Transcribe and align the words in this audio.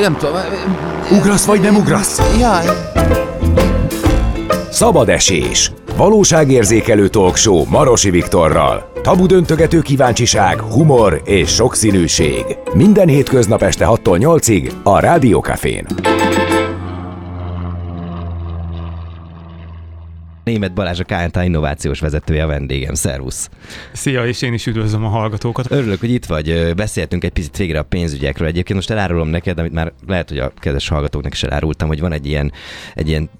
nem 0.00 0.16
tudom. 0.16 0.34
Ugrasz 1.10 1.44
vagy 1.44 1.60
nem 1.60 1.76
ugrasz? 1.76 2.36
Jaj. 2.38 2.64
Szabad 4.70 5.08
esés. 5.08 5.72
Valóságérzékelő 5.96 7.08
talkshow 7.08 7.64
Marosi 7.68 8.10
Viktorral. 8.10 8.90
Tabu 9.02 9.26
döntögető 9.26 9.80
kíváncsiság, 9.80 10.60
humor 10.60 11.20
és 11.24 11.48
sokszínűség. 11.54 12.44
Minden 12.74 13.08
hétköznap 13.08 13.62
este 13.62 13.86
6-tól 13.88 14.18
8-ig 14.18 14.70
a 14.82 14.98
Rádiókafén. 14.98 15.86
Német 20.48 20.72
Balázs 20.72 21.00
a 21.00 21.04
KNT 21.04 21.44
innovációs 21.44 22.00
vezetője 22.00 22.44
a 22.44 22.46
vendégem. 22.46 22.94
Szervusz! 22.94 23.48
Szia, 23.92 24.26
és 24.26 24.42
én 24.42 24.52
is 24.52 24.66
üdvözlöm 24.66 25.04
a 25.04 25.08
hallgatókat. 25.08 25.70
Örülök, 25.70 26.00
hogy 26.00 26.10
itt 26.10 26.24
vagy. 26.26 26.74
Beszéltünk 26.76 27.24
egy 27.24 27.30
picit 27.30 27.56
végre 27.56 27.78
a 27.78 27.82
pénzügyekről. 27.82 28.48
Egyébként 28.48 28.78
most 28.78 28.90
elárulom 28.90 29.28
neked, 29.28 29.58
amit 29.58 29.72
már 29.72 29.92
lehet, 30.06 30.28
hogy 30.28 30.38
a 30.38 30.52
kedves 30.58 30.88
hallgatóknak 30.88 31.32
is 31.32 31.42
elárultam, 31.42 31.88
hogy 31.88 32.00
van 32.00 32.12
egy 32.12 32.26
ilyen, 32.26 32.52
egy 32.94 33.08
ilyen 33.08 33.30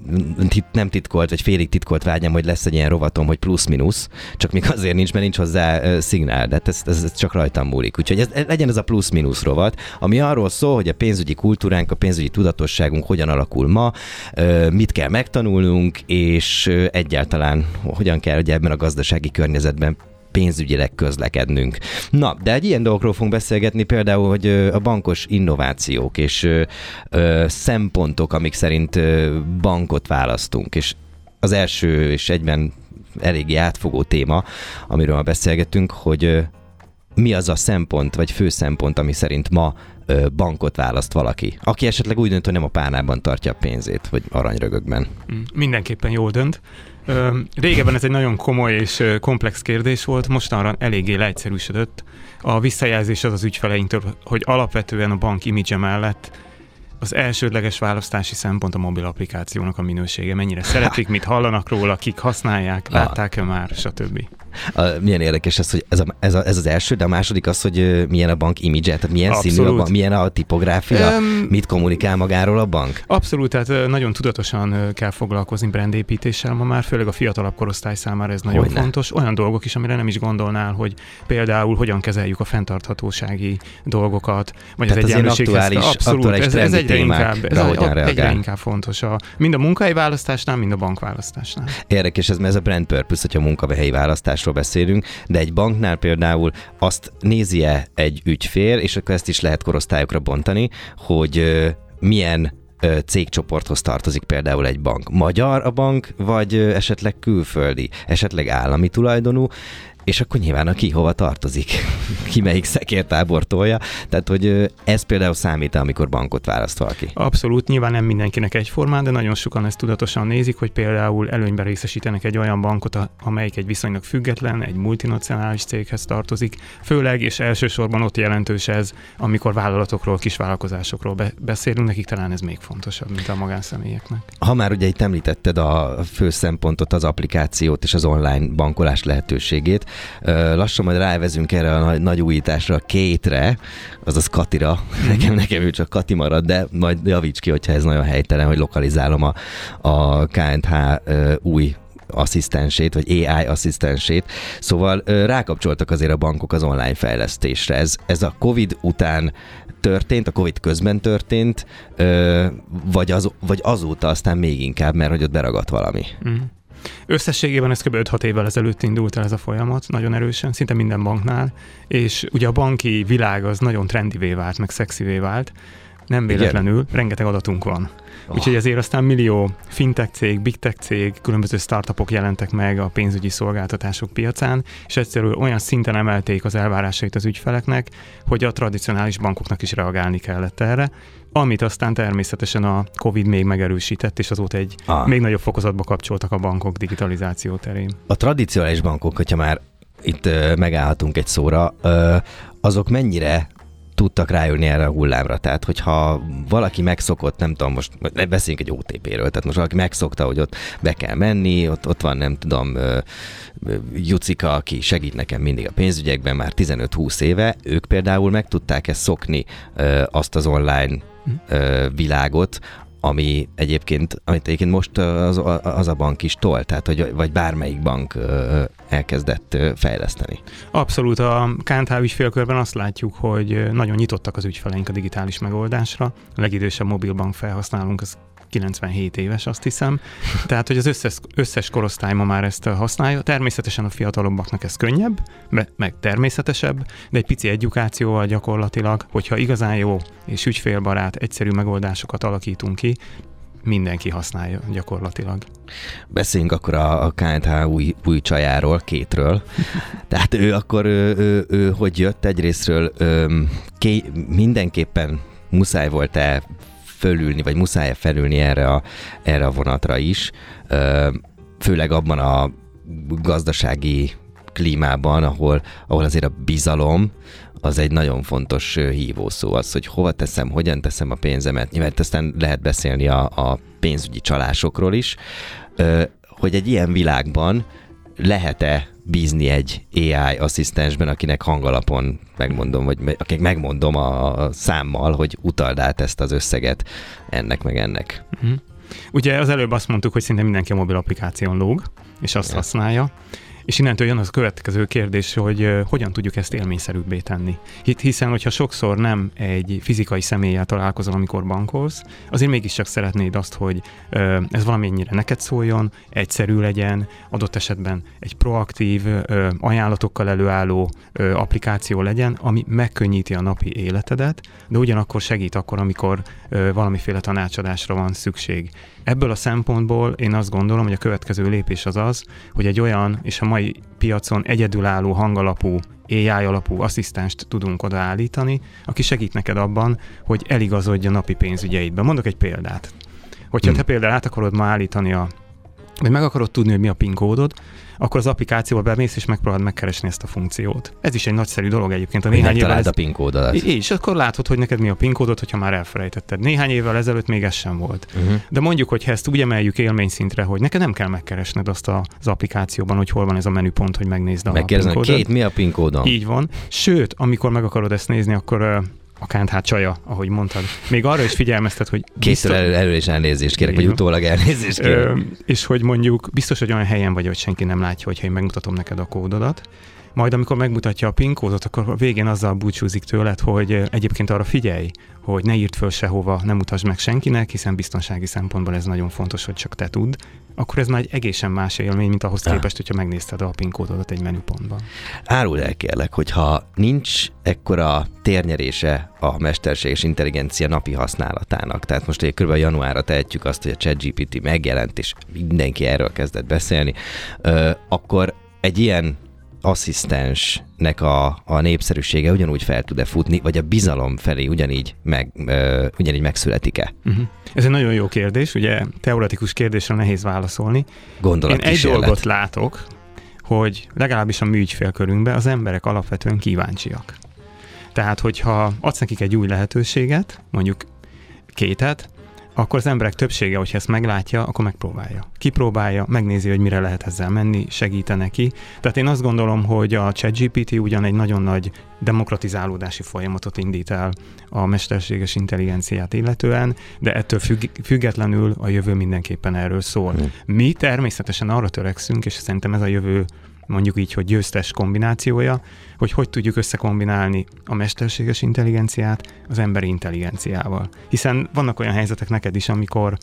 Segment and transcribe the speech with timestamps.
[0.72, 4.64] nem titkolt, vagy félig titkolt vágyam, hogy lesz egy ilyen rovatom, hogy plusz-minusz, csak még
[4.70, 7.98] azért nincs, mert nincs hozzá uh, szignál, de hát ez, ez, ez, csak rajtam múlik.
[7.98, 11.94] Úgyhogy ez, legyen ez a plusz-minusz rovat, ami arról szól, hogy a pénzügyi kultúránk, a
[11.94, 13.92] pénzügyi tudatosságunk hogyan alakul ma,
[14.36, 19.96] uh, mit kell megtanulnunk, és egyáltalán hogyan kell ugye ebben a gazdasági környezetben
[20.32, 21.78] pénzügyileg közlekednünk.
[22.10, 26.48] Na, de egy ilyen dolgokról fogunk beszélgetni, például, hogy a bankos innovációk és
[27.10, 29.00] ö, szempontok, amik szerint
[29.60, 30.94] bankot választunk, és
[31.40, 32.72] az első és egyben
[33.20, 34.44] eléggé átfogó téma,
[34.88, 36.46] amiről beszélgetünk, hogy
[37.18, 39.74] mi az a szempont, vagy fő szempont, ami szerint ma
[40.36, 44.22] bankot választ valaki, aki esetleg úgy dönt, hogy nem a pánában tartja a pénzét, vagy
[44.30, 45.06] aranyrögökben.
[45.32, 46.60] Mm, mindenképpen jól dönt.
[47.54, 52.04] Régebben ez egy nagyon komoly és komplex kérdés volt, mostanra eléggé leegyszerűsödött.
[52.40, 56.30] A visszajelzés az az ügyfeleinktől, hogy alapvetően a bank imidzse mellett
[56.98, 60.34] az elsődleges választási szempont a mobil applikációnak a minősége.
[60.34, 64.28] Mennyire szeretik, mit hallanak róla, kik használják, látták-e már, stb.
[64.74, 67.46] A, milyen érdekes ez, hogy ez, a, ez, a, ez az első, de a második
[67.46, 69.56] az, hogy milyen a bank imidzse, tehát milyen Abszolút.
[69.56, 73.02] színű a bank, milyen a tipográfia, um, mit kommunikál magáról a bank?
[73.06, 78.40] Abszolút, tehát nagyon tudatosan kell foglalkozni brandépítéssel ma már, főleg a fiatalabb korosztály számára ez
[78.40, 78.80] nagyon Hogyne.
[78.80, 79.14] fontos.
[79.14, 80.94] Olyan dolgok is, amire nem is gondolnál, hogy
[81.26, 85.54] például hogyan kezeljük a fenntarthatósági dolgokat, vagy tehát az egyenlőséghez.
[85.54, 89.02] Aktuális, abszolút, aktuális ez, ez egyre inkább, ez a, egyre inkább fontos.
[89.02, 91.66] A, mind a munkai választásnál, mind a bankválasztásnál.
[91.86, 95.96] Érdekes ez, mert ez a brand purpose, hogyha munkahelyi választás választásról beszélünk, de egy banknál
[95.96, 101.64] például azt nézi-e egy ügyfél, és akkor ezt is lehet korosztályokra bontani, hogy
[102.00, 102.52] milyen
[103.06, 105.10] cégcsoporthoz tartozik például egy bank.
[105.10, 109.46] Magyar a bank, vagy esetleg külföldi, esetleg állami tulajdonú,
[110.08, 111.70] és akkor nyilván aki hova tartozik,
[112.30, 113.78] ki melyik szekértábor tolja.
[114.08, 117.10] Tehát, hogy ez például számít amikor bankot választ valaki.
[117.14, 122.24] Abszolút, nyilván nem mindenkinek egyformán, de nagyon sokan ezt tudatosan nézik, hogy például előnyben részesítenek
[122.24, 128.16] egy olyan bankot, amelyik egy viszonylag független, egy multinacionális céghez tartozik, főleg és elsősorban ott
[128.16, 134.18] jelentős ez, amikor vállalatokról, kisvállalkozásokról be- beszélünk, nekik talán ez még fontosabb, mint a magánszemélyeknek.
[134.38, 139.84] Ha már ugye itt említetted a fő szempontot, az applikációt és az online bankolás lehetőségét,
[140.54, 143.58] Lassan majd rávezünk erre a nagy, nagy újításra, a kétre,
[144.04, 144.78] azaz Katira.
[144.96, 145.08] Mm-hmm.
[145.08, 148.58] Nekem, nekem ő csak Kati marad, de majd javíts ki, hogyha ez nagyon helytelen, hogy
[148.58, 149.34] lokalizálom a,
[149.88, 150.74] a KNH
[151.42, 151.74] új
[152.10, 154.24] asszisztensét, vagy AI asszisztensét.
[154.60, 157.74] Szóval rákapcsoltak azért a bankok az online fejlesztésre.
[157.74, 159.32] Ez, ez a COVID után
[159.80, 161.66] történt, a Covid közben történt,
[162.92, 166.02] vagy, az, vagy azóta aztán még inkább, mert hogy ott beragadt valami.
[166.28, 166.36] Mm.
[167.06, 167.96] Összességében ez kb.
[167.96, 171.52] 5-6 évvel ezelőtt indult el ez a folyamat, nagyon erősen, szinte minden banknál,
[171.88, 175.52] és ugye a banki világ az nagyon trendivé vált, meg szexivé vált,
[176.06, 176.86] nem véletlenül, Igen.
[176.92, 177.90] rengeteg adatunk van.
[178.28, 178.36] Oh.
[178.36, 183.28] Úgyhogy ezért aztán millió fintech cég, big tech cég, különböző startupok jelentek meg a pénzügyi
[183.28, 187.88] szolgáltatások piacán, és egyszerűen olyan szinten emelték az elvárásait az ügyfeleknek,
[188.26, 190.90] hogy a tradicionális bankoknak is reagálni kellett erre,
[191.32, 195.06] amit aztán természetesen a Covid még megerősített, és azóta egy ah.
[195.06, 197.90] még nagyobb fokozatba kapcsoltak a bankok digitalizáció terén.
[198.06, 199.60] A tradicionális bankok, hogyha már
[200.02, 201.74] itt megállhatunk egy szóra,
[202.60, 203.48] azok mennyire
[203.98, 205.36] tudtak rájönni erre a hullámra.
[205.36, 207.92] Tehát, hogyha valaki megszokott, nem tudom, most
[208.28, 212.16] beszéljünk egy OTP-ről, tehát most valaki megszokta, hogy ott be kell menni, ott, ott van,
[212.16, 212.76] nem tudom,
[213.94, 219.00] Jucika, aki segít nekem mindig a pénzügyekben már 15-20 éve, ők például meg tudták ezt
[219.00, 219.44] szokni
[220.10, 220.96] azt az online
[221.94, 222.58] világot,
[223.00, 227.82] ami egyébként, amit egyébként most az, az a bank is tol, tehát hogy vagy bármelyik
[227.82, 228.18] bank
[228.88, 230.38] elkezdett fejleszteni.
[230.70, 236.04] Abszolút, a KNTH ügyfélkörben azt látjuk, hogy nagyon nyitottak az ügyfeleink a digitális megoldásra.
[236.36, 238.18] A legidősebb mobilbank felhasználunk, az
[238.48, 240.00] 97 éves, azt hiszem.
[240.46, 243.20] Tehát, hogy az összes, összes korosztály ma már ezt használja.
[243.20, 245.20] Természetesen a fiatalobbaknak ez könnyebb,
[245.76, 252.76] meg természetesebb, de egy pici edukációval gyakorlatilag, hogyha igazán jó és ügyfélbarát, egyszerű megoldásokat alakítunk
[252.76, 252.96] ki,
[253.64, 255.42] mindenki használja gyakorlatilag.
[256.08, 259.42] Beszéljünk akkor a, a KNH új, új csajáról, kétről.
[260.08, 263.26] Tehát ő akkor, ő, ő, ő hogy jött egyrésztről, ő,
[263.78, 266.42] ké, mindenképpen muszáj volt-e
[266.98, 268.82] fölülni, vagy muszáj-e felülni erre a,
[269.22, 270.30] erre a vonatra is,
[271.58, 272.50] főleg abban a
[273.08, 274.12] gazdasági
[274.52, 277.10] klímában, ahol, ahol azért a bizalom
[277.60, 281.70] az egy nagyon fontos hívószó, az, hogy hova teszem, hogyan teszem a pénzemet.
[281.70, 285.16] Nyilván aztán lehet beszélni a, a pénzügyi csalásokról is,
[286.22, 287.64] hogy egy ilyen világban
[288.18, 295.78] lehet-e bízni egy AI asszisztensben, akinek hangalapon megmondom, vagy akik megmondom a számmal, hogy utald
[295.78, 296.84] át ezt az összeget
[297.30, 298.24] ennek meg ennek.
[298.34, 298.58] Uh-huh.
[299.12, 301.82] Ugye az előbb azt mondtuk, hogy szinte mindenki a mobil applikáción lóg,
[302.20, 302.54] és azt ja.
[302.54, 303.10] használja.
[303.68, 307.56] És innentől jön az a következő kérdés, hogy hogyan tudjuk ezt élményszerűbbé tenni.
[307.82, 313.82] Hiszen, hogyha sokszor nem egy fizikai személlyel találkozol, amikor bankolsz, azért mégiscsak szeretnéd azt, hogy
[314.50, 319.02] ez valamennyire neked szóljon, egyszerű legyen, adott esetben egy proaktív,
[319.58, 326.22] ajánlatokkal előálló applikáció legyen, ami megkönnyíti a napi életedet, de ugyanakkor segít akkor, amikor
[326.72, 328.70] valamiféle tanácsadásra van szükség.
[329.04, 333.18] Ebből a szempontból én azt gondolom, hogy a következő lépés az az, hogy egy olyan,
[333.22, 333.57] és a mai
[333.98, 335.78] piacon egyedülálló hangalapú
[336.08, 342.02] AI alapú asszisztenst tudunk odaállítani, aki segít neked abban, hogy eligazodj a napi pénzügyeidbe.
[342.02, 342.92] Mondok egy példát.
[343.50, 343.78] Hogyha hmm.
[343.78, 345.28] te például át akarod ma állítani a
[346.00, 347.52] vagy meg akarod tudni, hogy mi a PIN kódod,
[347.98, 350.92] akkor az applikációba bemész és megpróbálod megkeresni ezt a funkciót.
[351.00, 352.24] Ez is egy nagyszerű dolog egyébként.
[352.24, 352.86] A néhány évvel ez...
[352.86, 353.54] a PIN kódodat.
[353.54, 356.40] És akkor látod, hogy neked mi a PIN kódod, hogyha már elfelejtetted.
[356.40, 358.06] Néhány évvel ezelőtt még ez sem volt.
[358.16, 358.40] Uh-huh.
[358.48, 362.96] De mondjuk, hogy ezt úgy emeljük élményszintre, hogy neked nem kell megkeresned azt az applikációban,
[362.96, 365.70] hogy hol van ez a menüpont, hogy megnézd a Megkérdezem, PIN két, mi a PIN
[365.70, 366.06] kódom?
[366.06, 366.48] Így van.
[366.68, 368.82] Sőt, amikor meg akarod ezt nézni, akkor
[369.18, 370.62] a kánthat csaja, ahogy mondtad.
[370.90, 372.04] Még arra is figyelmeztet, hogy...
[372.18, 375.06] Készül elő, elő is elnézést kérek, vagy utólag elnézést kérek.
[375.06, 378.32] Ö, és hogy mondjuk biztos, hogy olyan helyen vagy, hogy senki nem látja, hogyha én
[378.32, 379.68] megmutatom neked a kódodat,
[380.14, 384.44] majd amikor megmutatja a PIN kódot, akkor a végén azzal búcsúzik tőled, hogy egyébként arra
[384.44, 384.90] figyelj,
[385.22, 389.44] hogy ne írt föl sehova, nem mutasd meg senkinek, hiszen biztonsági szempontból ez nagyon fontos,
[389.44, 390.14] hogy csak te tudd,
[390.54, 394.10] akkor ez már egy egészen más élmény, mint ahhoz képest, hogyha megnézted a PIN kódodat
[394.10, 394.78] egy menüpontban.
[395.24, 402.34] Árul el kérlek, hogyha nincs ekkora térnyerése a mesterséges intelligencia napi használatának, tehát most egy
[402.34, 402.56] kb.
[402.56, 406.92] januárra tehetjük azt, hogy a ChatGPT megjelent, és mindenki erről kezdett beszélni,
[407.88, 409.16] akkor egy ilyen
[409.60, 415.86] asszisztensnek a, a népszerűsége ugyanúgy fel tud-e futni, vagy a bizalom felé ugyanígy, meg, ö,
[415.98, 416.94] ugyanígy megszületik-e?
[417.04, 417.24] Uh-huh.
[417.54, 420.84] Ez egy nagyon jó kérdés, ugye teoretikus kérdésre nehéz válaszolni.
[421.20, 422.86] Gondolat Én egy dolgot látok,
[423.40, 427.16] hogy legalábbis a mi ügyfélkörünkben az emberek alapvetően kíváncsiak.
[427.92, 430.84] Tehát, hogyha adsz nekik egy új lehetőséget, mondjuk
[431.46, 432.08] kétet,
[432.58, 435.24] akkor az emberek többsége, hogyha ezt meglátja, akkor megpróbálja.
[435.36, 438.52] Kipróbálja, megnézi, hogy mire lehet ezzel menni, segíte neki.
[438.80, 444.10] Tehát én azt gondolom, hogy a ChatGPT ugyan egy nagyon nagy demokratizálódási folyamatot indít el
[444.48, 450.12] a mesterséges intelligenciát illetően, de ettől függ, függetlenül a jövő mindenképpen erről szól.
[450.12, 450.32] Hmm.
[450.46, 453.24] Mi természetesen arra törekszünk, és szerintem ez a jövő
[453.68, 455.60] mondjuk így, hogy győztes kombinációja,
[455.98, 460.88] hogy hogy tudjuk összekombinálni a mesterséges intelligenciát az emberi intelligenciával.
[461.08, 463.18] Hiszen vannak olyan helyzetek neked is, amikor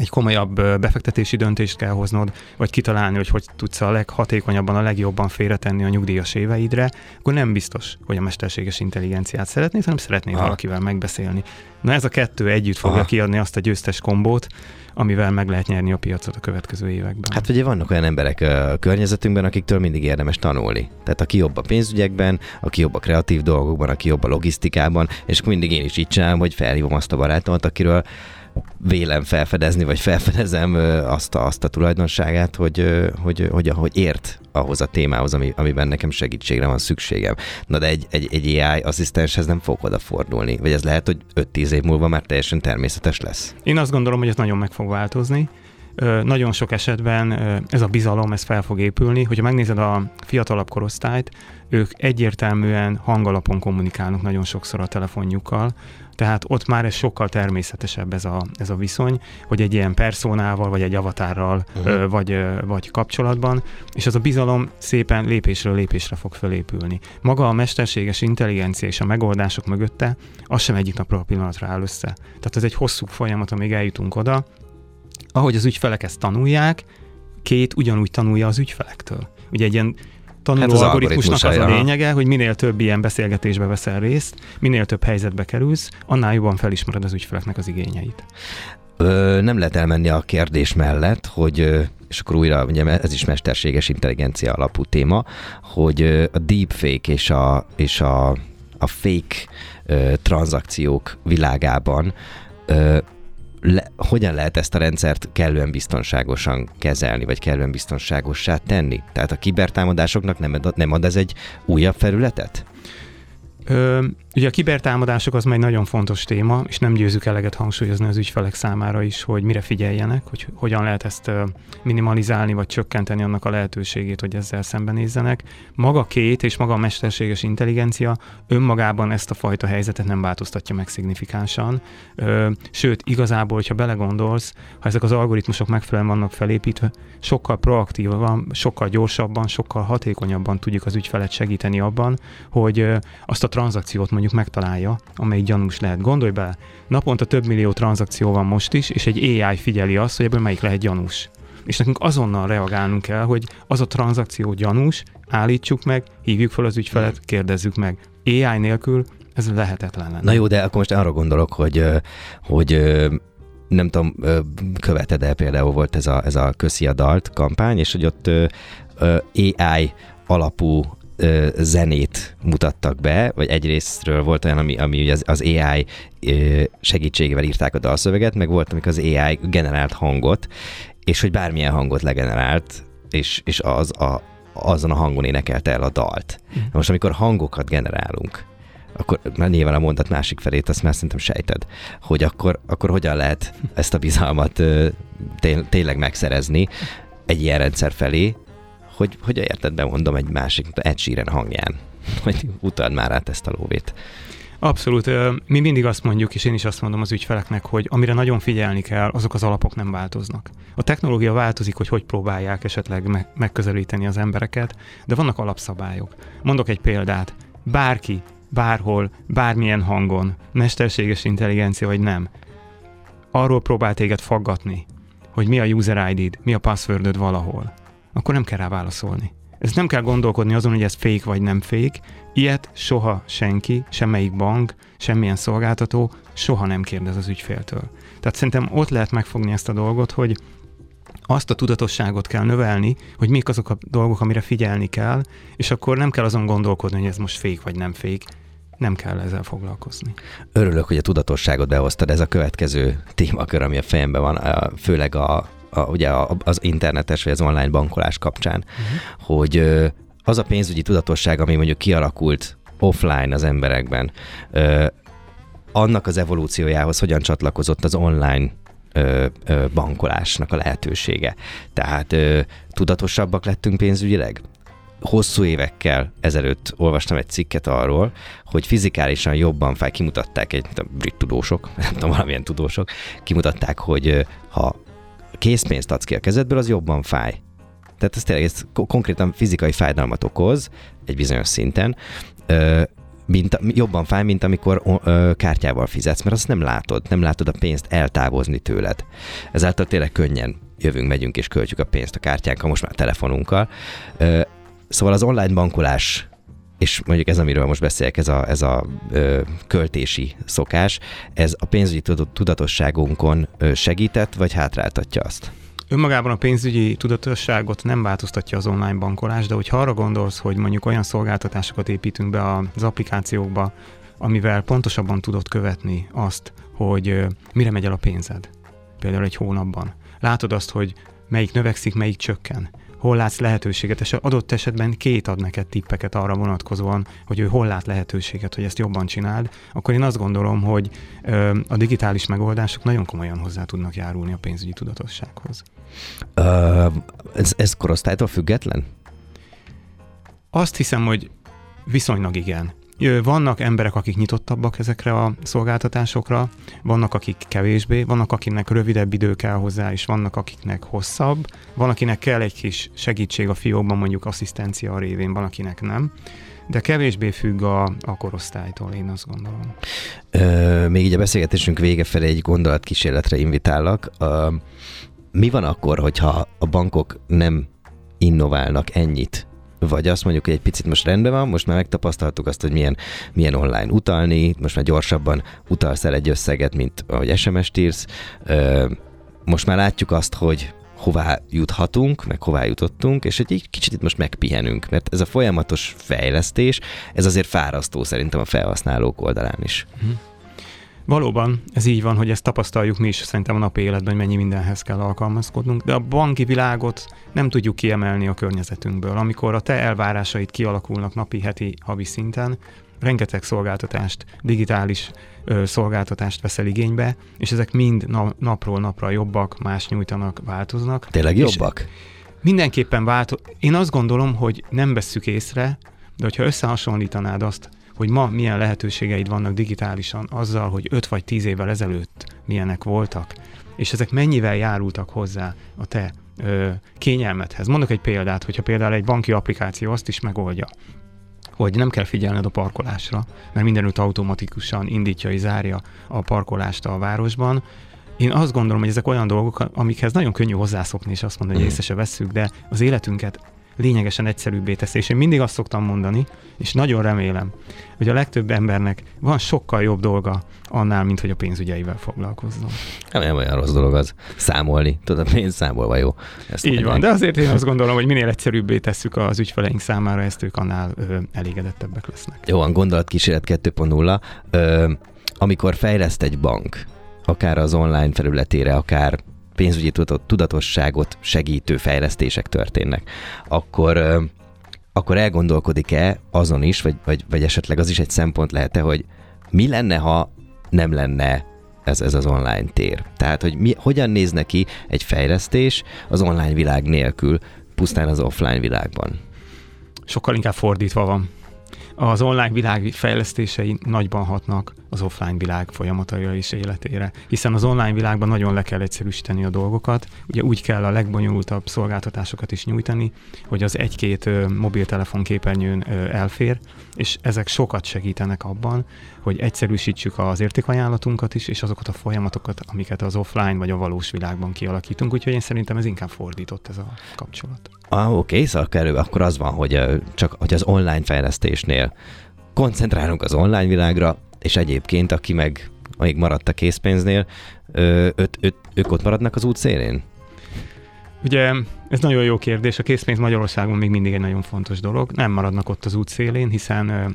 [0.00, 5.28] egy komolyabb befektetési döntést kell hoznod, vagy kitalálni, hogy hogy tudsz a leghatékonyabban, a legjobban
[5.28, 10.42] félretenni a nyugdíjas éveidre, akkor nem biztos, hogy a mesterséges intelligenciát szeretnéd, hanem szeretnéd ha.
[10.42, 11.42] valakivel megbeszélni.
[11.80, 13.06] Na ez a kettő együtt fogja Aha.
[13.06, 14.46] kiadni azt a győztes kombót,
[14.94, 17.30] amivel meg lehet nyerni a piacot a következő években.
[17.34, 20.90] Hát ugye vannak olyan emberek a környezetünkben, akiktől mindig érdemes tanulni.
[21.04, 25.42] Tehát aki jobb a pénzügyekben, aki jobb a kreatív dolgokban, aki jobb a logisztikában, és
[25.42, 28.02] mindig én is így csinálom, hogy felhívom azt a barátomat, akiről
[28.78, 30.74] vélem felfedezni, vagy felfedezem
[31.06, 35.88] azt a, azt a tulajdonságát, hogy, hogy, hogy, hogy ért ahhoz a témához, ami, amiben
[35.88, 37.34] nekem segítségre van szükségem.
[37.66, 41.70] Na de egy, egy, egy AI asszisztenshez nem fog odafordulni, vagy ez lehet, hogy 5-10
[41.70, 43.54] év múlva már teljesen természetes lesz?
[43.62, 45.48] Én azt gondolom, hogy ez nagyon meg fog változni.
[46.22, 47.32] Nagyon sok esetben
[47.68, 49.22] ez a bizalom, ez fel fog épülni.
[49.22, 51.30] Hogyha megnézed a fiatalabb korosztályt,
[51.68, 55.70] ők egyértelműen hangalapon kommunikálnak nagyon sokszor a telefonjukkal,
[56.20, 60.68] tehát ott már ez sokkal természetesebb ez a, ez a viszony, hogy egy ilyen personával,
[60.70, 62.10] vagy egy avatárral uh-huh.
[62.10, 63.62] vagy, vagy kapcsolatban,
[63.94, 67.00] és az a bizalom szépen lépésről lépésre fog fölépülni.
[67.22, 71.82] Maga a mesterséges intelligencia és a megoldások mögötte, az sem egyik napról a pillanatra áll
[71.82, 72.14] össze.
[72.22, 74.44] Tehát ez egy hosszú folyamat, amíg eljutunk oda,
[75.32, 76.84] ahogy az ügyfelek ezt tanulják,
[77.42, 79.28] két ugyanúgy tanulja az ügyfelektől.
[79.52, 79.94] Ugye egy ilyen
[80.42, 84.84] tanuló hát az algoritmusnak az a lényege, hogy minél több ilyen beszélgetésbe veszel részt, minél
[84.84, 88.24] több helyzetbe kerülsz, annál jobban felismered az ügyfeleknek az igényeit.
[88.96, 93.88] Ö, nem lehet elmenni a kérdés mellett, hogy és akkor újra, ugye ez is mesterséges
[93.88, 95.24] intelligencia alapú téma,
[95.62, 98.36] hogy a deepfake és a, és a
[98.80, 99.36] a fake
[99.86, 102.14] ö, tranzakciók világában
[102.66, 102.98] ö,
[103.60, 109.02] le, hogyan lehet ezt a rendszert kellően biztonságosan kezelni, vagy kellően biztonságossá tenni?
[109.12, 112.64] Tehát a kibertámadásoknak nem ad, nem ad ez egy újabb felületet?
[113.66, 118.06] Ö, ugye a kibertámadások az már egy nagyon fontos téma, és nem győzük eleget hangsúlyozni
[118.06, 121.30] az ügyfelek számára is, hogy mire figyeljenek, hogy hogyan lehet ezt
[121.82, 125.42] minimalizálni, vagy csökkenteni annak a lehetőségét, hogy ezzel szembenézzenek.
[125.74, 128.16] Maga két és maga a mesterséges intelligencia
[128.48, 131.80] önmagában ezt a fajta helyzetet nem változtatja meg szignifikánsan.
[132.14, 138.88] Ö, sőt, igazából, hogyha belegondolsz, ha ezek az algoritmusok megfelelően vannak felépítve, sokkal proaktívabban, sokkal
[138.88, 142.18] gyorsabban, sokkal hatékonyabban tudjuk az ügyfelet segíteni abban,
[142.50, 142.86] hogy
[143.26, 146.00] azt a tranzakciót mondjuk megtalálja, amelyik gyanús lehet.
[146.00, 146.56] Gondolj bele,
[146.88, 150.60] naponta több millió tranzakció van most is, és egy AI figyeli azt, hogy ebből melyik
[150.60, 151.30] lehet gyanús.
[151.64, 156.76] És nekünk azonnal reagálnunk kell, hogy az a tranzakció gyanús, állítsuk meg, hívjuk fel az
[156.76, 157.98] ügyfelet, kérdezzük meg.
[158.24, 159.04] AI nélkül
[159.34, 160.22] ez lehetetlen lenne.
[160.22, 161.84] Na jó, de akkor most arra gondolok, hogy,
[162.42, 162.98] hogy
[163.68, 164.14] nem tudom,
[164.80, 168.30] követed el például volt ez a, ez a Köszi a Dalt kampány, és hogy ott
[169.34, 169.92] AI
[170.26, 170.82] alapú
[171.56, 175.86] zenét mutattak be, vagy egyrésztről volt olyan, ami, ami ugye az, az AI
[176.80, 180.46] segítségével írták a dalszöveget, meg volt, amikor az AI generált hangot,
[181.04, 184.22] és hogy bármilyen hangot legenerált, és, és az a,
[184.52, 186.40] azon a hangon énekelte el a dalt.
[186.58, 186.62] Mm.
[186.72, 188.44] Most amikor hangokat generálunk,
[188.96, 191.66] akkor már nyilván a mondat másik felét azt már szerintem sejted,
[192.02, 194.62] hogy akkor, akkor hogyan lehet ezt a bizalmat
[195.38, 196.68] té- tényleg megszerezni
[197.26, 198.34] egy ilyen rendszer felé,
[199.00, 201.74] hogy, hogy érted, bemondom egy másik, Ed Sheeran hangján,
[202.24, 203.94] hogy utad már át ezt a lóvét.
[204.58, 205.10] Abszolút.
[205.46, 208.80] Mi mindig azt mondjuk, és én is azt mondom az ügyfeleknek, hogy amire nagyon figyelni
[208.80, 210.50] kell, azok az alapok nem változnak.
[210.74, 214.76] A technológia változik, hogy hogy próbálják esetleg megközelíteni az embereket,
[215.06, 216.14] de vannak alapszabályok.
[216.42, 217.34] Mondok egy példát.
[217.62, 222.28] Bárki, bárhol, bármilyen hangon, mesterséges intelligencia vagy nem,
[223.30, 224.86] arról próbál téged faggatni,
[225.30, 227.72] hogy mi a user ID-d, mi a passwordöd valahol
[228.12, 229.32] akkor nem kell rá válaszolni.
[229.58, 232.00] Ez nem kell gondolkodni azon, hogy ez fake vagy nem fake.
[232.34, 237.90] Ilyet soha senki, semmelyik bank, semmilyen szolgáltató soha nem kérdez az ügyféltől.
[238.20, 240.36] Tehát szerintem ott lehet megfogni ezt a dolgot, hogy
[241.22, 245.22] azt a tudatosságot kell növelni, hogy mik azok a dolgok, amire figyelni kell,
[245.56, 248.24] és akkor nem kell azon gondolkodni, hogy ez most fék vagy nem fék.
[248.76, 250.14] Nem kell ezzel foglalkozni.
[250.52, 252.10] Örülök, hogy a tudatosságot behoztad.
[252.10, 254.38] Ez a következő témakör, ami a fejemben van,
[254.76, 256.10] főleg a a, ugye
[256.44, 259.36] az internetes vagy az online bankolás kapcsán, uh-huh.
[259.38, 259.82] hogy
[260.24, 264.10] az a pénzügyi tudatosság, ami mondjuk kialakult offline az emberekben,
[265.72, 268.50] annak az evolúciójához hogyan csatlakozott az online
[268.92, 271.34] ö, ö, bankolásnak a lehetősége.
[271.72, 274.40] Tehát ö, tudatosabbak lettünk pénzügyileg?
[275.00, 278.12] Hosszú évekkel ezelőtt olvastam egy cikket arról,
[278.44, 282.88] hogy fizikálisan jobban fáj, kimutatták egy brit tudósok, nem tudom, valamilyen tudósok,
[283.22, 284.74] kimutatták, hogy ha
[285.40, 287.40] készpénzt adsz ki a kezedből, az jobban fáj.
[287.98, 290.70] Tehát ez tényleg ez konkrétan fizikai fájdalmat okoz
[291.06, 291.96] egy bizonyos szinten,
[293.26, 297.52] mint, jobban fáj, mint amikor ö, kártyával fizetsz, mert azt nem látod, nem látod a
[297.58, 299.04] pénzt eltávozni tőled.
[299.52, 303.68] Ezáltal tényleg könnyen jövünk, megyünk és költjük a pénzt a kártyánkkal, most már a telefonunkkal.
[304.16, 304.40] Ö,
[304.88, 306.28] szóval az online bankolás
[306.80, 310.98] és mondjuk ez, amiről most beszélek, ez a, ez a ö, költési szokás,
[311.34, 315.50] ez a pénzügyi tudatosságunkon segített, vagy hátráltatja azt?
[315.88, 320.86] Önmagában a pénzügyi tudatosságot nem változtatja az online bankolás, de hogyha arra gondolsz, hogy mondjuk
[320.86, 323.72] olyan szolgáltatásokat építünk be az applikációkba,
[324.18, 328.48] amivel pontosabban tudod követni azt, hogy mire megy el a pénzed,
[328.98, 329.94] például egy hónapban.
[330.20, 330.92] Látod azt, hogy
[331.28, 332.70] melyik növekszik, melyik csökken
[333.00, 337.66] hol látsz lehetőséget, és adott esetben két ad neked tippeket arra vonatkozóan, hogy ő hol
[337.66, 340.90] lát lehetőséget, hogy ezt jobban csináld, akkor én azt gondolom, hogy
[341.22, 345.62] ö, a digitális megoldások nagyon komolyan hozzá tudnak járulni a pénzügyi tudatossághoz.
[346.36, 346.92] Uh,
[347.34, 348.84] ez, ez korosztálytól független?
[350.50, 351.30] Azt hiszem, hogy
[351.84, 352.72] viszonylag igen.
[353.22, 356.48] Vannak emberek, akik nyitottabbak ezekre a szolgáltatásokra,
[356.82, 362.18] vannak, akik kevésbé, vannak, akinek rövidebb idő kell hozzá, és vannak, akiknek hosszabb, van, akinek
[362.18, 366.12] kell egy kis segítség a fiókban, mondjuk asszisztencia révén, van, akinek nem
[366.70, 369.74] de kevésbé függ a, a korosztálytól, én azt gondolom.
[370.30, 374.10] Ö, még így a beszélgetésünk vége felé egy gondolatkísérletre invitállak.
[374.18, 374.48] Ö,
[375.32, 377.66] mi van akkor, hogyha a bankok nem
[378.18, 379.46] innoválnak ennyit
[379.88, 382.96] vagy azt mondjuk, hogy egy picit most rendben van, most már megtapasztaltuk azt, hogy milyen,
[383.32, 388.06] milyen online utalni, most már gyorsabban utalsz el egy összeget, mint ahogy SMS-t írsz.
[389.44, 394.18] Most már látjuk azt, hogy hová juthatunk, meg hová jutottunk, és egy kicsit itt most
[394.18, 396.80] megpihenünk, mert ez a folyamatos fejlesztés,
[397.14, 399.86] ez azért fárasztó szerintem a felhasználók oldalán is.
[400.02, 400.10] Mhm.
[401.10, 404.36] Valóban, ez így van, hogy ezt tapasztaljuk mi is szerintem a napi életben, hogy mennyi
[404.36, 409.16] mindenhez kell alkalmazkodnunk, de a banki világot nem tudjuk kiemelni a környezetünkből.
[409.16, 412.58] Amikor a te elvárásait kialakulnak napi, heti, havi szinten,
[413.00, 415.10] rengeteg szolgáltatást, digitális
[415.44, 421.06] ö, szolgáltatást veszel igénybe, és ezek mind na- napról napra jobbak, más nyújtanak, változnak.
[421.06, 421.88] Tényleg jobbak?
[422.42, 423.40] Mindenképpen változ.
[423.60, 425.78] Én azt gondolom, hogy nem vesszük észre,
[426.16, 431.44] de hogyha összehasonlítanád azt, hogy ma milyen lehetőségeid vannak digitálisan azzal, hogy 5 vagy 10
[431.44, 433.34] évvel ezelőtt milyenek voltak,
[433.76, 437.66] és ezek mennyivel járultak hozzá a te ö, kényelmethez.
[437.66, 440.66] Mondok egy példát, hogyha például egy banki applikáció azt is megoldja,
[441.52, 446.98] hogy nem kell figyelned a parkolásra, mert mindenütt automatikusan indítja és zárja a parkolást a
[446.98, 447.62] városban.
[448.16, 451.68] Én azt gondolom, hogy ezek olyan dolgok, amikhez nagyon könnyű hozzászokni, és azt mondani, hogy
[451.68, 451.78] mhm.
[451.78, 453.40] észre se vesszük, de az életünket
[453.76, 454.98] lényegesen egyszerűbbé teszi.
[454.98, 456.26] És én mindig azt szoktam mondani,
[456.58, 457.50] és nagyon remélem,
[457.96, 462.70] hogy a legtöbb embernek van sokkal jobb dolga annál, mint hogy a pénzügyeivel foglalkozzon.
[463.12, 464.98] Nem, nem olyan rossz dolog az számolni.
[465.04, 466.14] Tudod, a pénz számolva jó.
[466.50, 466.92] Ezt Így mondják.
[466.92, 470.56] van, de azért én azt gondolom, hogy minél egyszerűbbé tesszük az ügyfeleink számára, ezt ők
[470.56, 472.38] annál ö, elégedettebbek lesznek.
[472.46, 474.20] Jó, van, gondolatkísérlet 2.0.
[474.50, 474.90] Ö,
[475.34, 476.84] amikor fejleszt egy bank,
[477.24, 479.18] akár az online felületére, akár
[479.60, 479.92] pénzügyi
[480.26, 483.10] tudatosságot segítő fejlesztések történnek,
[483.48, 484.20] akkor,
[484.92, 489.04] akkor elgondolkodik-e azon is, vagy, vagy, vagy esetleg az is egy szempont lehet-e, hogy
[489.50, 490.32] mi lenne, ha
[490.70, 491.46] nem lenne
[491.84, 493.02] ez, ez az online tér.
[493.16, 497.38] Tehát, hogy mi, hogyan néz neki egy fejlesztés az online világ nélkül,
[497.74, 499.18] pusztán az offline világban?
[500.04, 501.28] Sokkal inkább fordítva van
[501.94, 507.92] az online világ fejlesztései nagyban hatnak az offline világ folyamataira és életére, hiszen az online
[507.92, 513.12] világban nagyon le kell egyszerűsíteni a dolgokat, ugye úgy kell a legbonyolultabb szolgáltatásokat is nyújtani,
[513.46, 516.58] hogy az egy-két mobiltelefon képernyőn elfér,
[516.94, 518.84] és ezek sokat segítenek abban,
[519.20, 524.10] hogy egyszerűsítsük az értékajánlatunkat is, és azokat a folyamatokat, amiket az offline vagy a valós
[524.10, 527.79] világban kialakítunk, úgyhogy én szerintem ez inkább fordított ez a kapcsolat.
[527.92, 529.80] Ah, oké, szóval akkor az van, hogy
[530.14, 531.92] csak hogy az online fejlesztésnél
[532.54, 537.26] koncentrálunk az online világra, és egyébként, aki meg amíg maradt a készpénznél,
[537.72, 540.02] öt, öt, ők ott maradnak az út szélén?
[541.24, 541.52] Ugye
[541.88, 542.78] ez nagyon jó kérdés.
[542.78, 545.12] A készpénz Magyarországon még mindig egy nagyon fontos dolog.
[545.12, 547.14] Nem maradnak ott az út szélén, hiszen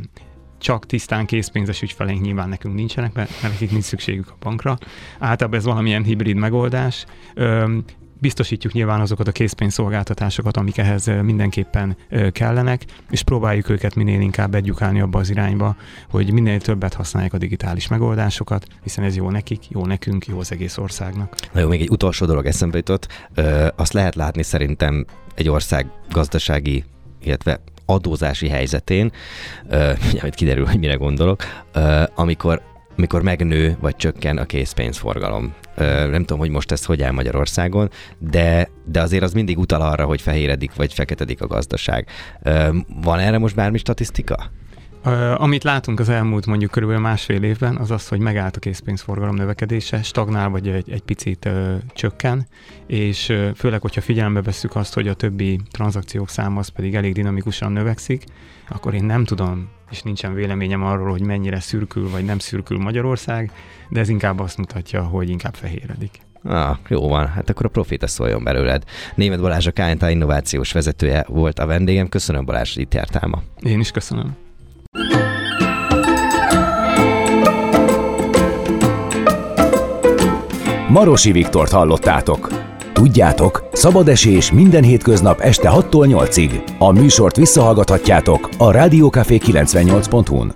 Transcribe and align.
csak 0.60 0.86
tisztán 0.86 1.26
készpénzes 1.26 1.82
ügyfeleink 1.82 2.22
nyilván 2.22 2.50
nekünk 2.50 2.76
nincsenek, 2.76 3.14
mert 3.14 3.42
nekik 3.42 3.72
nincs 3.72 3.84
szükségük 3.84 4.30
a 4.30 4.36
bankra. 4.40 4.78
Általában 5.20 5.60
ez 5.60 5.66
valamilyen 5.66 6.04
hibrid 6.04 6.36
megoldás 6.36 7.06
biztosítjuk 8.20 8.74
nyilván 8.74 9.02
azokat 9.02 9.28
a 9.28 9.32
készpénzszolgáltatásokat, 9.32 10.58
amik 10.58 10.78
ehhez 10.78 11.06
mindenképpen 11.06 11.98
kellenek, 12.32 12.86
és 13.10 13.24
próbáljuk 13.24 13.70
őket 13.70 13.96
minél 13.96 14.22
inkább 14.22 14.56
egyukálni 14.56 15.02
abba 15.02 15.20
az 15.20 15.30
irányba, 15.30 15.76
hogy 16.10 16.34
minél 16.34 16.62
többet 16.62 16.94
használják 16.94 17.34
a 17.34 17.38
digitális 17.38 17.88
megoldásokat, 17.88 18.68
hiszen 18.84 19.04
ez 19.04 19.16
jó 19.16 19.30
nekik, 19.30 19.70
jó 19.70 19.86
nekünk, 19.86 20.28
jó 20.28 20.40
az 20.40 20.52
egész 20.52 20.78
országnak. 20.78 21.36
Na 21.54 21.60
jó, 21.60 21.68
még 21.68 21.82
egy 21.82 21.90
utolsó 21.90 22.26
dolog 22.26 22.46
eszembe 22.46 22.78
jutott. 22.78 23.08
Ö, 23.34 23.68
azt 23.76 23.94
lehet 23.94 24.16
látni 24.16 24.44
szerintem 24.44 25.06
egy 25.36 25.50
ország 25.50 25.88
gazdasági, 26.10 26.84
illetve 27.24 27.60
adózási 27.86 28.48
helyzetén, 28.48 29.12
ö, 29.70 29.92
hogy 30.22 30.36
kiderül, 30.36 30.66
hogy 30.66 30.80
mire 30.80 30.94
gondolok, 30.94 31.44
ö, 31.74 32.04
amikor 32.16 32.62
amikor 32.98 33.22
megnő 33.22 33.78
vagy 33.80 33.96
csökken 33.96 34.38
a 34.38 34.46
készpénzforgalom. 34.46 35.54
Nem 35.76 36.20
tudom, 36.20 36.40
hogy 36.40 36.50
most 36.50 36.72
ez 36.72 36.86
hogy 36.86 37.02
áll 37.02 37.12
Magyarországon, 37.12 37.90
de, 38.18 38.70
de 38.86 39.02
azért 39.02 39.24
az 39.24 39.34
mindig 39.34 39.58
utal 39.58 39.82
arra, 39.82 40.06
hogy 40.06 40.22
fehéredik 40.22 40.76
vagy 40.76 40.94
feketedik 40.94 41.42
a 41.42 41.48
gazdaság. 41.48 42.08
Van 43.02 43.20
erre 43.20 43.38
most 43.38 43.56
bármi 43.56 43.78
statisztika? 43.78 44.52
Amit 45.38 45.64
látunk 45.64 46.00
az 46.00 46.10
elmúlt 46.10 46.46
mondjuk 46.46 46.72
körülbelül 46.72 47.04
másfél 47.04 47.44
évben, 47.44 47.76
az 47.76 47.92
az, 47.92 48.08
hogy 48.08 48.20
megállt 48.20 48.56
a 48.56 48.60
készpénzforgalom 48.60 49.36
növekedése, 49.36 50.04
stagnál 50.04 50.50
vagy 50.50 50.68
egy, 50.68 50.92
egy 50.92 51.02
picit 51.02 51.46
uh, 51.46 51.76
csökken, 51.94 52.48
és 52.88 53.30
uh, 53.30 53.50
főleg, 53.56 53.82
hogyha 53.82 54.02
figyelembe 54.02 54.42
vesszük 54.42 54.76
azt, 54.76 54.94
hogy 54.94 55.08
a 55.08 55.14
többi 55.14 55.60
tranzakciók 55.72 56.30
száma 56.30 56.60
az 56.60 56.68
pedig 56.68 56.96
elég 56.96 57.14
dinamikusan 57.14 57.72
növekszik, 57.72 58.24
akkor 58.70 58.94
én 58.94 59.04
nem 59.04 59.26
tudom, 59.26 59.70
és 59.92 60.02
nincsen 60.02 60.34
véleményem 60.34 60.84
arról, 60.84 61.10
hogy 61.10 61.22
mennyire 61.22 61.60
szürkül 61.60 62.10
vagy 62.10 62.26
nem 62.26 62.40
szürkül 62.40 62.78
Magyarország, 62.78 63.52
de 63.90 64.00
ez 64.00 64.10
inkább 64.10 64.40
azt 64.40 64.58
mutatja, 64.58 65.04
hogy 65.04 65.30
inkább 65.30 65.56
fehéredik. 65.56 66.20
Ah, 66.44 66.78
jó 66.88 67.08
van, 67.08 67.28
hát 67.28 67.50
akkor 67.50 67.66
a 67.66 67.70
profita 67.70 68.08
szóljon 68.08 68.44
belőled. 68.44 68.84
Német 69.16 69.42
Balázs 69.42 69.68
a 69.68 69.72
KNT 69.72 70.10
innovációs 70.10 70.72
vezetője 70.72 71.26
volt 71.28 71.60
a 71.60 71.66
vendégem. 71.66 72.10
Köszönöm 72.10 72.46
Balázs, 72.46 72.74
hogy 72.74 72.84
itt 72.84 72.94
jártál 72.94 73.28
ma. 73.28 73.44
Én 73.60 73.80
is 73.80 73.92
köszönöm. 73.92 74.45
Marosi 80.90 81.32
Viktort 81.32 81.72
hallottátok. 81.72 82.50
Tudjátok, 82.94 83.68
szabad 83.72 84.08
esés 84.08 84.52
minden 84.52 84.84
hétköznap 84.84 85.40
este 85.40 85.70
6-tól 85.74 86.28
8-ig. 86.28 86.52
A 86.78 86.92
műsort 86.92 87.36
visszahallgathatjátok 87.36 88.50
a 88.58 88.72
Rádiókafé 88.72 89.38
98.hu-n. 89.46 90.54